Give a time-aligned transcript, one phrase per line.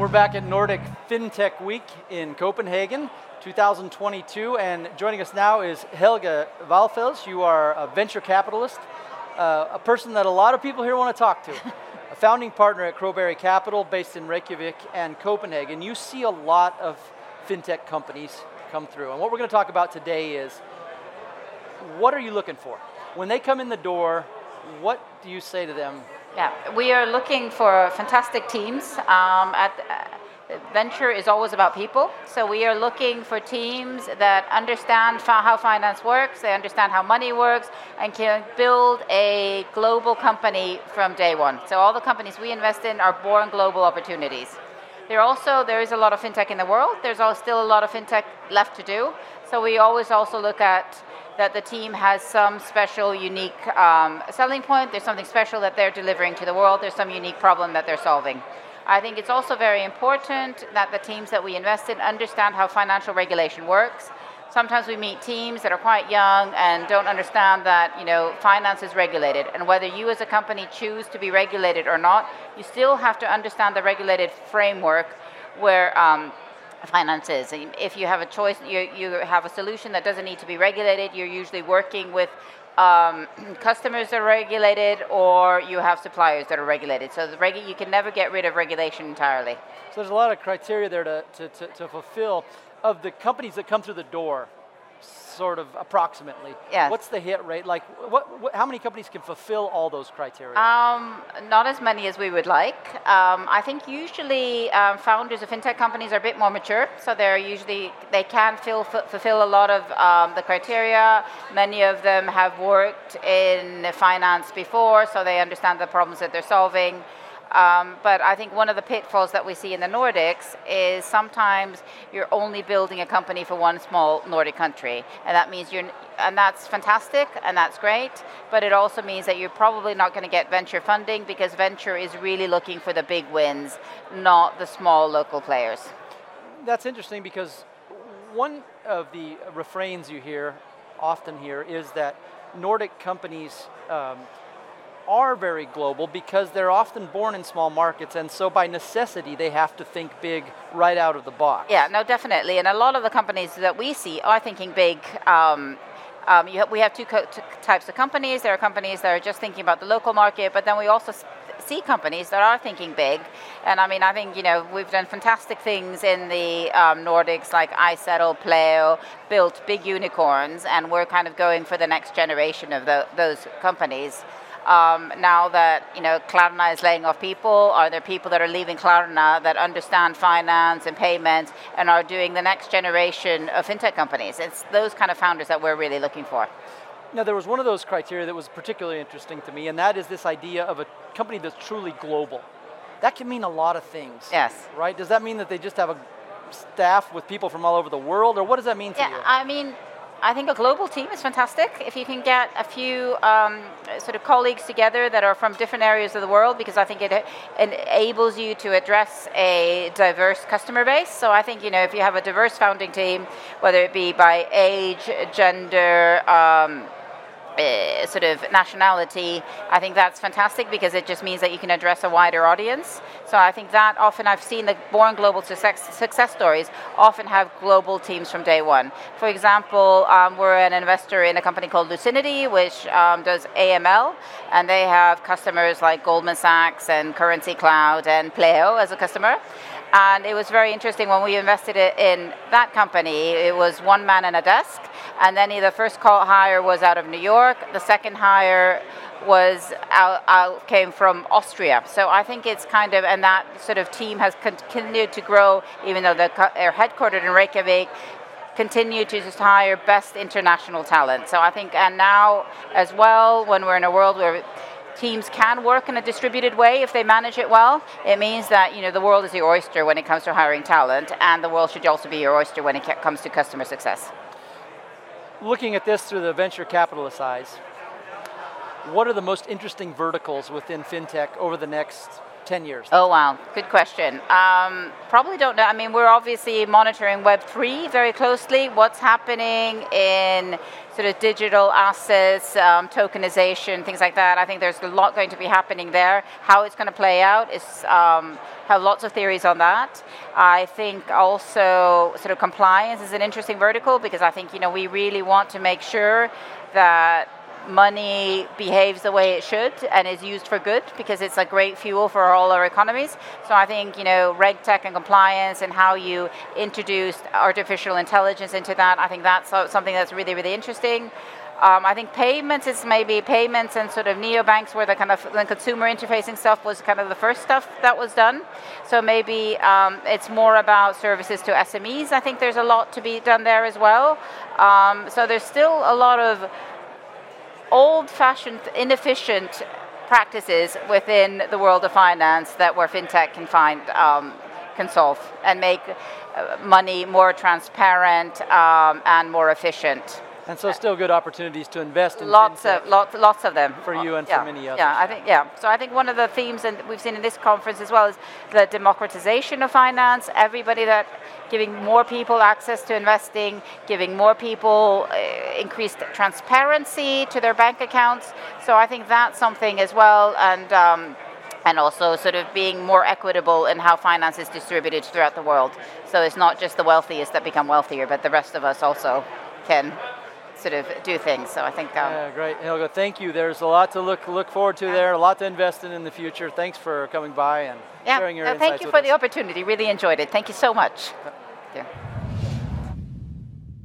[0.00, 3.10] We're back at Nordic FinTech Week in Copenhagen,
[3.42, 7.26] 2022, and joining us now is Helga Valfells.
[7.26, 8.78] You are a venture capitalist,
[9.36, 11.52] uh, a person that a lot of people here want to talk to.
[12.10, 15.82] a founding partner at Crowberry Capital, based in Reykjavik and Copenhagen.
[15.82, 16.98] You see a lot of
[17.46, 18.34] fintech companies
[18.72, 20.50] come through, and what we're going to talk about today is
[21.98, 22.78] what are you looking for?
[23.16, 24.24] When they come in the door,
[24.80, 26.00] what do you say to them
[26.36, 28.98] yeah, we are looking for fantastic teams.
[28.98, 34.46] Um, at uh, venture is always about people, so we are looking for teams that
[34.50, 37.68] understand how finance works, they understand how money works,
[38.00, 41.60] and can build a global company from day one.
[41.66, 44.56] So all the companies we invest in are born global opportunities.
[45.08, 46.96] There also there is a lot of fintech in the world.
[47.02, 49.12] There's still a lot of fintech left to do.
[49.50, 51.02] So we always also look at
[51.38, 54.90] that the team has some special, unique um, selling point.
[54.90, 56.80] There's something special that they're delivering to the world.
[56.82, 58.42] There's some unique problem that they're solving.
[58.86, 62.66] I think it's also very important that the teams that we invest in understand how
[62.66, 64.10] financial regulation works.
[64.50, 68.82] Sometimes we meet teams that are quite young and don't understand that you know finance
[68.82, 72.64] is regulated, and whether you as a company choose to be regulated or not, you
[72.64, 75.06] still have to understand the regulated framework
[75.58, 75.96] where.
[75.98, 76.32] Um,
[76.88, 77.52] finances.
[77.52, 80.56] If you have a choice, you, you have a solution that doesn't need to be
[80.56, 82.30] regulated, you're usually working with
[82.78, 83.26] um,
[83.60, 87.12] customers that are regulated or you have suppliers that are regulated.
[87.12, 89.54] So regu- you can never get rid of regulation entirely.
[89.90, 92.44] So there's a lot of criteria there to, to, to, to fulfill.
[92.82, 94.48] Of the companies that come through the door,
[95.30, 96.54] sort of approximately?
[96.70, 96.90] Yes.
[96.90, 97.66] What's the hit rate?
[97.66, 100.56] Like, what, what how many companies can fulfill all those criteria?
[100.56, 102.94] Um, not as many as we would like.
[103.06, 107.14] Um, I think usually um, founders of fintech companies are a bit more mature, so
[107.14, 111.24] they're usually they can fill, fulfill a lot of um, the criteria.
[111.54, 116.42] Many of them have worked in finance before, so they understand the problems that they're
[116.42, 117.02] solving.
[117.52, 121.04] Um, but I think one of the pitfalls that we see in the Nordics is
[121.04, 125.90] sometimes you're only building a company for one small Nordic country, and that means you're,
[126.18, 128.12] and that's fantastic and that's great.
[128.52, 131.96] But it also means that you're probably not going to get venture funding because venture
[131.96, 133.78] is really looking for the big wins,
[134.14, 135.80] not the small local players.
[136.64, 137.64] That's interesting because
[138.32, 140.54] one of the refrains you hear
[141.00, 142.14] often here is that
[142.56, 143.66] Nordic companies.
[143.88, 144.18] Um,
[145.08, 149.50] are very global because they're often born in small markets, and so by necessity, they
[149.50, 150.44] have to think big
[150.74, 151.66] right out of the box.
[151.70, 152.58] Yeah, no, definitely.
[152.58, 154.98] And a lot of the companies that we see are thinking big.
[155.26, 155.78] Um,
[156.26, 157.26] um, have, we have two co-
[157.62, 158.42] types of companies.
[158.42, 161.12] There are companies that are just thinking about the local market, but then we also
[161.60, 163.20] see companies that are thinking big.
[163.64, 167.52] And I mean, I think, you know, we've done fantastic things in the um, Nordics,
[167.52, 172.72] like iZettle, Pleo, built big unicorns, and we're kind of going for the next generation
[172.72, 174.24] of the, those companies.
[174.66, 178.48] Um, now that you know Klarna is laying off people, are there people that are
[178.48, 183.94] leaving Klarna that understand finance and payments and are doing the next generation of fintech
[183.94, 184.38] companies?
[184.38, 186.48] It's those kind of founders that we're really looking for.
[187.12, 189.96] Now, there was one of those criteria that was particularly interesting to me, and that
[189.96, 192.40] is this idea of a company that's truly global.
[193.00, 194.28] That can mean a lot of things.
[194.30, 194.68] Yes.
[194.76, 194.96] Right?
[194.96, 195.96] Does that mean that they just have a
[196.50, 199.10] staff with people from all over the world, or what does that mean to yeah,
[199.10, 199.22] you?
[199.24, 199.74] I mean,
[200.22, 201.82] I think a global team is fantastic.
[201.86, 203.62] If you can get a few um,
[203.98, 207.00] sort of colleagues together that are from different areas of the world, because I think
[207.00, 207.24] it
[207.58, 211.08] enables you to address a diverse customer base.
[211.08, 213.26] So I think you know if you have a diverse founding team,
[213.60, 216.20] whether it be by age, gender.
[216.28, 216.84] Um,
[217.60, 221.70] uh, sort of nationality, I think that's fantastic because it just means that you can
[221.70, 223.00] address a wider audience.
[223.26, 227.50] So I think that often I've seen the born global success, success stories often have
[227.60, 228.90] global teams from day one.
[229.18, 234.14] For example, um, we're an investor in a company called Lucinity, which um, does AML,
[234.52, 239.36] and they have customers like Goldman Sachs and Currency Cloud and Pleo as a customer.
[239.92, 243.30] And it was very interesting when we invested in that company.
[243.30, 244.80] It was one man and a desk,
[245.20, 247.58] and then the first call hire was out of New York.
[247.72, 248.82] The second hire
[249.26, 251.82] was out, out, came from Austria.
[251.86, 255.62] So I think it's kind of, and that sort of team has continued to grow,
[255.86, 257.88] even though they're headquartered in Reykjavik.
[258.56, 261.28] Continue to just hire best international talent.
[261.28, 264.42] So I think, and now as well, when we're in a world where
[264.96, 267.82] teams can work in a distributed way if they manage it well.
[268.04, 270.62] It means that you know the world is your oyster when it comes to hiring
[270.62, 274.10] talent, and the world should also be your oyster when it comes to customer success.
[275.42, 277.48] Looking at this through the venture capitalist eyes,
[278.92, 282.10] what are the most interesting verticals within fintech over the next
[282.50, 282.88] 10 years?
[282.90, 283.38] Oh, wow.
[283.54, 284.20] Good question.
[284.28, 285.62] Um, probably don't know.
[285.62, 288.68] I mean, we're obviously monitoring Web3 very closely.
[288.68, 290.58] What's happening in
[290.96, 294.36] sort of digital assets, um, tokenization, things like that.
[294.36, 296.24] I think there's a lot going to be happening there.
[296.40, 298.36] How it's going to play out is um,
[298.66, 300.02] have lots of theories on that.
[300.34, 304.70] I think also sort of compliance is an interesting vertical because I think you know
[304.70, 306.28] we really want to make sure
[306.74, 307.28] that
[307.68, 311.78] money behaves the way it should and is used for good because it's a great
[311.78, 313.16] fuel for all our economies.
[313.46, 318.54] So I think you know reg tech and compliance and how you introduced artificial intelligence
[318.54, 318.98] into that.
[318.98, 321.10] I think that's something that's really really interesting.
[321.60, 325.22] Um, I think payments is maybe payments and sort of neobanks where the kind of
[325.34, 328.40] the consumer interfacing stuff was kind of the first stuff that was done.
[328.88, 332.12] So maybe um, it's more about services to SMEs.
[332.12, 334.16] I think there's a lot to be done there as well.
[334.58, 336.50] Um, so there's still a lot of
[337.70, 339.62] old-fashioned, inefficient
[340.08, 344.32] practices within the world of finance that where fintech can find um,
[344.76, 350.22] can solve and make uh, money more transparent um, and more efficient.
[350.50, 353.94] And so, still good opportunities to invest in lots of lots, lots of them for
[353.94, 354.80] you and yeah, for many others.
[354.80, 355.46] Yeah, I think yeah.
[355.54, 358.06] So I think one of the themes that we've seen in this conference as well
[358.06, 358.16] is
[358.50, 360.28] the democratization of finance.
[360.34, 361.06] Everybody that
[361.52, 367.80] giving more people access to investing, giving more people uh, increased transparency to their bank
[367.80, 368.32] accounts.
[368.66, 370.72] So I think that's something as well, and.
[370.72, 371.16] Um,
[371.66, 375.72] and also sort of being more equitable in how finance is distributed throughout the world.
[376.06, 379.22] So it's not just the wealthiest that become wealthier, but the rest of us also
[379.66, 379.92] can
[380.60, 381.50] sort of do things.
[381.50, 381.90] So I think.
[381.90, 382.88] Um, yeah, great, Helga.
[382.88, 383.32] Thank you.
[383.32, 384.94] There's a lot to look look forward to yeah.
[384.94, 385.12] there.
[385.12, 386.50] A lot to invest in in the future.
[386.50, 388.18] Thanks for coming by and yeah.
[388.18, 388.60] sharing your insights.
[388.60, 389.04] Thank you for us.
[389.04, 389.64] the opportunity.
[389.64, 390.30] Really enjoyed it.
[390.30, 391.12] Thank you so much.
[391.74, 391.86] Yeah.